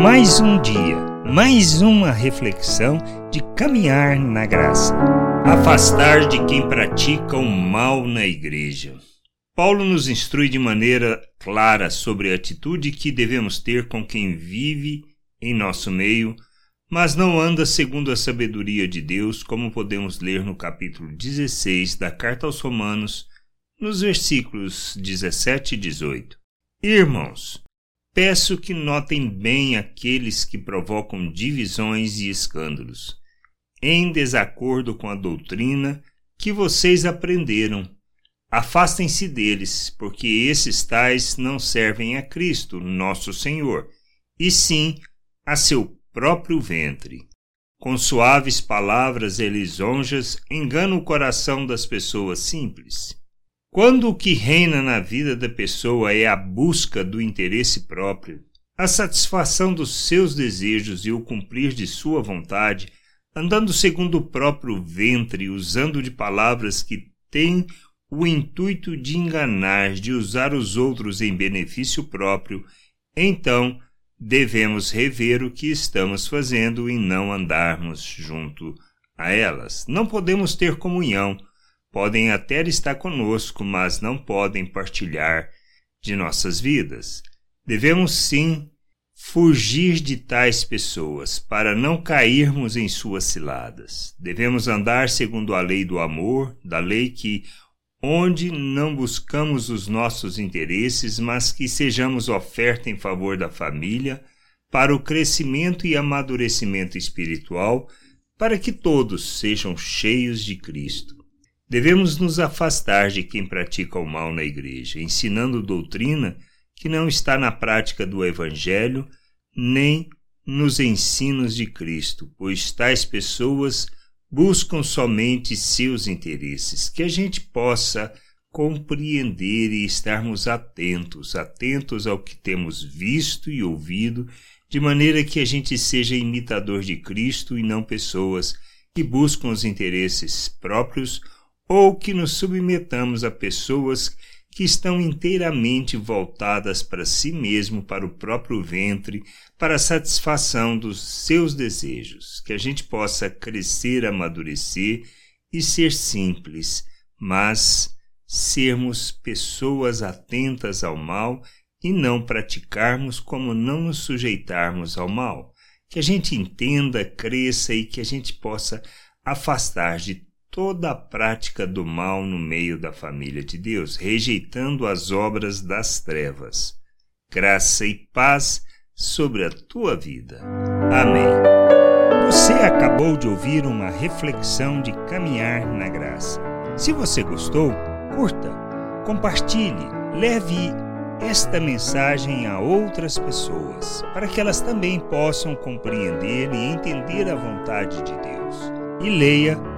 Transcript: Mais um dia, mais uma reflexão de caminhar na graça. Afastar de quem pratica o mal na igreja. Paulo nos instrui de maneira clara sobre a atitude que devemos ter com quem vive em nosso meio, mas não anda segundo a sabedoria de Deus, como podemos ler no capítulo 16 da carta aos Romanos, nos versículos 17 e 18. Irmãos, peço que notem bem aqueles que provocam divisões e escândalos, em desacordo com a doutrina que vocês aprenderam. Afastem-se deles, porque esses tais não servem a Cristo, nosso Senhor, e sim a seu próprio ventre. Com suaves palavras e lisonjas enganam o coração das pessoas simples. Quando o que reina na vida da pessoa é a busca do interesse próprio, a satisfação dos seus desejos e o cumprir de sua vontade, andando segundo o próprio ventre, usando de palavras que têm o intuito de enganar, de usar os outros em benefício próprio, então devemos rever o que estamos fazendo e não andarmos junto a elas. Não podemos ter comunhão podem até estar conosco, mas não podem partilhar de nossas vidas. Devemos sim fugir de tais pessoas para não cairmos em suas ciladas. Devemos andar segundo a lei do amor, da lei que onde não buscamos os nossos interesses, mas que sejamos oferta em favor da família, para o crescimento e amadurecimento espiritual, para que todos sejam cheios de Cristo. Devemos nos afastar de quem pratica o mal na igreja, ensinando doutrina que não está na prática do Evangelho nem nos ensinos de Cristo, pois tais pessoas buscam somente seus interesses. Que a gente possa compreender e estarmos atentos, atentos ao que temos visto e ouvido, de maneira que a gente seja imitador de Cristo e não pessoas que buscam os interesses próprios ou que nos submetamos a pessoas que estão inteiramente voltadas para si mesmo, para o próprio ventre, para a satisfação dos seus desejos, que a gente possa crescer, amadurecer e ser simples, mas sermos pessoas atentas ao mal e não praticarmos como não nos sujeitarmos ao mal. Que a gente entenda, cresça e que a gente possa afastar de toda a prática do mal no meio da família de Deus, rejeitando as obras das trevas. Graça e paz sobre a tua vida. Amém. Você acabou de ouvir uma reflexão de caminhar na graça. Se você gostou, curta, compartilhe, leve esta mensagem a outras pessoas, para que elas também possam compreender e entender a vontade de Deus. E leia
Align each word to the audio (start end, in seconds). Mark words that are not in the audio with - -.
Mais 0.00 0.38
um 0.38 0.62
dia, 0.62 0.96
mais 1.26 1.82
uma 1.82 2.12
reflexão 2.12 2.98
de 3.32 3.40
caminhar 3.56 4.16
na 4.16 4.46
graça. 4.46 4.94
Afastar 5.44 6.28
de 6.28 6.46
quem 6.46 6.68
pratica 6.68 7.36
o 7.36 7.44
mal 7.44 8.06
na 8.06 8.24
igreja. 8.24 8.96
Paulo 9.56 9.84
nos 9.84 10.08
instrui 10.08 10.48
de 10.48 10.56
maneira 10.56 11.20
clara 11.40 11.90
sobre 11.90 12.30
a 12.30 12.36
atitude 12.36 12.92
que 12.92 13.10
devemos 13.10 13.58
ter 13.58 13.88
com 13.88 14.06
quem 14.06 14.36
vive 14.36 15.02
em 15.42 15.52
nosso 15.52 15.90
meio, 15.90 16.36
mas 16.88 17.16
não 17.16 17.40
anda 17.40 17.66
segundo 17.66 18.12
a 18.12 18.16
sabedoria 18.16 18.86
de 18.86 19.02
Deus, 19.02 19.42
como 19.42 19.72
podemos 19.72 20.20
ler 20.20 20.44
no 20.44 20.54
capítulo 20.54 21.10
16 21.16 21.96
da 21.96 22.12
carta 22.12 22.46
aos 22.46 22.60
Romanos, 22.60 23.26
nos 23.80 24.02
versículos 24.02 24.96
17 24.96 25.74
e 25.74 25.78
18. 25.78 26.38
Irmãos, 26.84 27.60
peço 28.18 28.58
que 28.58 28.74
notem 28.74 29.28
bem 29.28 29.76
aqueles 29.76 30.44
que 30.44 30.58
provocam 30.58 31.30
divisões 31.30 32.18
e 32.18 32.28
escândalos, 32.28 33.16
em 33.80 34.10
desacordo 34.10 34.92
com 34.96 35.08
a 35.08 35.14
doutrina 35.14 36.02
que 36.36 36.50
vocês 36.50 37.04
aprenderam. 37.04 37.88
Afastem-se 38.50 39.28
deles, 39.28 39.88
porque 39.96 40.26
esses 40.26 40.82
tais 40.82 41.36
não 41.36 41.60
servem 41.60 42.16
a 42.16 42.22
Cristo, 42.22 42.80
nosso 42.80 43.32
Senhor, 43.32 43.88
e 44.36 44.50
sim 44.50 44.96
a 45.46 45.54
seu 45.54 45.96
próprio 46.12 46.60
ventre. 46.60 47.28
Com 47.80 47.96
suaves 47.96 48.60
palavras 48.60 49.38
e 49.38 49.48
lisonjas 49.48 50.36
enganam 50.50 50.98
o 50.98 51.04
coração 51.04 51.64
das 51.64 51.86
pessoas 51.86 52.40
simples. 52.40 53.16
Quando 53.78 54.08
o 54.08 54.14
que 54.16 54.32
reina 54.32 54.82
na 54.82 54.98
vida 54.98 55.36
da 55.36 55.48
pessoa 55.48 56.12
é 56.12 56.26
a 56.26 56.34
busca 56.34 57.04
do 57.04 57.22
interesse 57.22 57.86
próprio, 57.86 58.42
a 58.76 58.88
satisfação 58.88 59.72
dos 59.72 59.94
seus 59.94 60.34
desejos 60.34 61.06
e 61.06 61.12
o 61.12 61.20
cumprir 61.20 61.72
de 61.72 61.86
sua 61.86 62.20
vontade, 62.20 62.88
andando 63.36 63.72
segundo 63.72 64.18
o 64.18 64.26
próprio 64.26 64.82
ventre, 64.82 65.48
usando 65.48 66.02
de 66.02 66.10
palavras 66.10 66.82
que 66.82 67.12
têm 67.30 67.68
o 68.10 68.26
intuito 68.26 68.96
de 68.96 69.16
enganar, 69.16 69.92
de 69.92 70.10
usar 70.10 70.52
os 70.52 70.76
outros 70.76 71.20
em 71.20 71.36
benefício 71.36 72.02
próprio, 72.02 72.64
então 73.16 73.78
devemos 74.18 74.90
rever 74.90 75.44
o 75.44 75.52
que 75.52 75.70
estamos 75.70 76.26
fazendo 76.26 76.90
e 76.90 76.98
não 76.98 77.32
andarmos 77.32 78.02
junto 78.02 78.74
a 79.16 79.30
elas. 79.30 79.86
Não 79.86 80.04
podemos 80.04 80.56
ter 80.56 80.74
comunhão 80.78 81.38
podem 81.98 82.30
até 82.30 82.62
estar 82.62 82.94
conosco, 82.94 83.64
mas 83.64 84.00
não 84.00 84.16
podem 84.16 84.64
partilhar 84.64 85.50
de 86.00 86.14
nossas 86.14 86.60
vidas. 86.60 87.24
Devemos 87.66 88.12
sim 88.12 88.70
fugir 89.16 89.98
de 89.98 90.16
tais 90.16 90.62
pessoas 90.62 91.40
para 91.40 91.74
não 91.74 92.00
cairmos 92.00 92.76
em 92.76 92.88
suas 92.88 93.24
ciladas. 93.24 94.14
Devemos 94.16 94.68
andar 94.68 95.08
segundo 95.08 95.56
a 95.56 95.60
lei 95.60 95.84
do 95.84 95.98
amor, 95.98 96.56
da 96.64 96.78
lei 96.78 97.10
que 97.10 97.42
onde 98.00 98.52
não 98.52 98.94
buscamos 98.94 99.68
os 99.68 99.88
nossos 99.88 100.38
interesses, 100.38 101.18
mas 101.18 101.50
que 101.50 101.68
sejamos 101.68 102.28
oferta 102.28 102.88
em 102.88 102.96
favor 102.96 103.36
da 103.36 103.50
família, 103.50 104.22
para 104.70 104.94
o 104.94 105.00
crescimento 105.00 105.84
e 105.84 105.96
amadurecimento 105.96 106.96
espiritual, 106.96 107.88
para 108.38 108.56
que 108.56 108.70
todos 108.70 109.40
sejam 109.40 109.76
cheios 109.76 110.44
de 110.44 110.54
Cristo. 110.54 111.17
Devemos 111.70 112.16
nos 112.16 112.38
afastar 112.38 113.10
de 113.10 113.22
quem 113.22 113.46
pratica 113.46 113.98
o 113.98 114.06
mal 114.06 114.32
na 114.32 114.42
igreja, 114.42 115.00
ensinando 115.00 115.62
doutrina 115.62 116.36
que 116.74 116.88
não 116.88 117.06
está 117.06 117.36
na 117.36 117.52
prática 117.52 118.06
do 118.06 118.24
Evangelho 118.24 119.06
nem 119.54 120.08
nos 120.46 120.80
ensinos 120.80 121.54
de 121.54 121.66
Cristo, 121.66 122.32
pois 122.38 122.72
tais 122.72 123.04
pessoas 123.04 123.86
buscam 124.30 124.82
somente 124.82 125.54
seus 125.56 126.06
interesses. 126.06 126.88
Que 126.88 127.02
a 127.02 127.08
gente 127.08 127.40
possa 127.40 128.14
compreender 128.50 129.70
e 129.70 129.84
estarmos 129.84 130.48
atentos, 130.48 131.36
atentos 131.36 132.06
ao 132.06 132.18
que 132.18 132.34
temos 132.34 132.82
visto 132.82 133.50
e 133.50 133.62
ouvido, 133.62 134.26
de 134.70 134.80
maneira 134.80 135.22
que 135.22 135.40
a 135.40 135.44
gente 135.44 135.76
seja 135.76 136.16
imitador 136.16 136.80
de 136.80 136.96
Cristo 136.96 137.58
e 137.58 137.62
não 137.62 137.82
pessoas 137.82 138.54
que 138.94 139.02
buscam 139.02 139.48
os 139.48 139.64
interesses 139.64 140.48
próprios 140.48 141.20
ou 141.68 141.94
que 141.94 142.14
nos 142.14 142.32
submetamos 142.32 143.22
a 143.22 143.30
pessoas 143.30 144.16
que 144.50 144.64
estão 144.64 145.00
inteiramente 145.00 145.96
voltadas 145.96 146.82
para 146.82 147.04
si 147.04 147.30
mesmo, 147.30 147.82
para 147.82 148.04
o 148.04 148.10
próprio 148.10 148.62
ventre, 148.62 149.22
para 149.56 149.76
a 149.76 149.78
satisfação 149.78 150.76
dos 150.76 151.00
seus 151.00 151.54
desejos, 151.54 152.40
que 152.40 152.52
a 152.52 152.58
gente 152.58 152.84
possa 152.84 153.28
crescer, 153.28 154.04
amadurecer 154.06 155.02
e 155.52 155.62
ser 155.62 155.92
simples, 155.92 156.84
mas 157.20 157.94
sermos 158.26 159.12
pessoas 159.12 160.02
atentas 160.02 160.82
ao 160.82 160.96
mal 160.96 161.42
e 161.82 161.92
não 161.92 162.20
praticarmos 162.24 163.20
como 163.20 163.54
não 163.54 163.82
nos 163.82 163.98
sujeitarmos 163.98 164.98
ao 164.98 165.08
mal. 165.08 165.54
Que 165.88 165.98
a 166.00 166.02
gente 166.02 166.34
entenda, 166.34 167.04
cresça 167.04 167.72
e 167.72 167.84
que 167.84 168.00
a 168.00 168.04
gente 168.04 168.34
possa 168.34 168.82
afastar 169.24 169.98
de 169.98 170.27
toda 170.58 170.90
a 170.90 170.94
prática 170.96 171.64
do 171.64 171.86
mal 171.86 172.24
no 172.24 172.36
meio 172.36 172.80
da 172.80 172.90
família 172.92 173.44
de 173.44 173.56
Deus, 173.56 173.94
rejeitando 173.94 174.88
as 174.88 175.12
obras 175.12 175.60
das 175.60 176.00
trevas. 176.00 176.74
Graça 177.32 177.86
e 177.86 177.94
paz 178.12 178.64
sobre 178.92 179.44
a 179.44 179.50
tua 179.50 179.94
vida. 179.94 180.40
Amém. 180.92 181.28
Você 182.26 182.54
acabou 182.54 183.16
de 183.16 183.28
ouvir 183.28 183.64
uma 183.64 183.88
reflexão 183.88 184.82
de 184.82 184.90
caminhar 185.06 185.64
na 185.64 185.88
graça. 185.88 186.40
Se 186.76 186.92
você 186.92 187.22
gostou, 187.22 187.70
curta, 188.16 188.50
compartilhe, 189.06 189.86
leve 190.12 190.72
esta 191.20 191.60
mensagem 191.60 192.48
a 192.48 192.58
outras 192.58 193.16
pessoas, 193.16 194.02
para 194.12 194.26
que 194.26 194.40
elas 194.40 194.60
também 194.60 194.98
possam 194.98 195.54
compreender 195.54 196.52
e 196.52 196.56
entender 196.56 197.30
a 197.30 197.36
vontade 197.36 198.02
de 198.02 198.12
Deus. 198.18 198.72
E 199.00 199.08
leia 199.08 199.77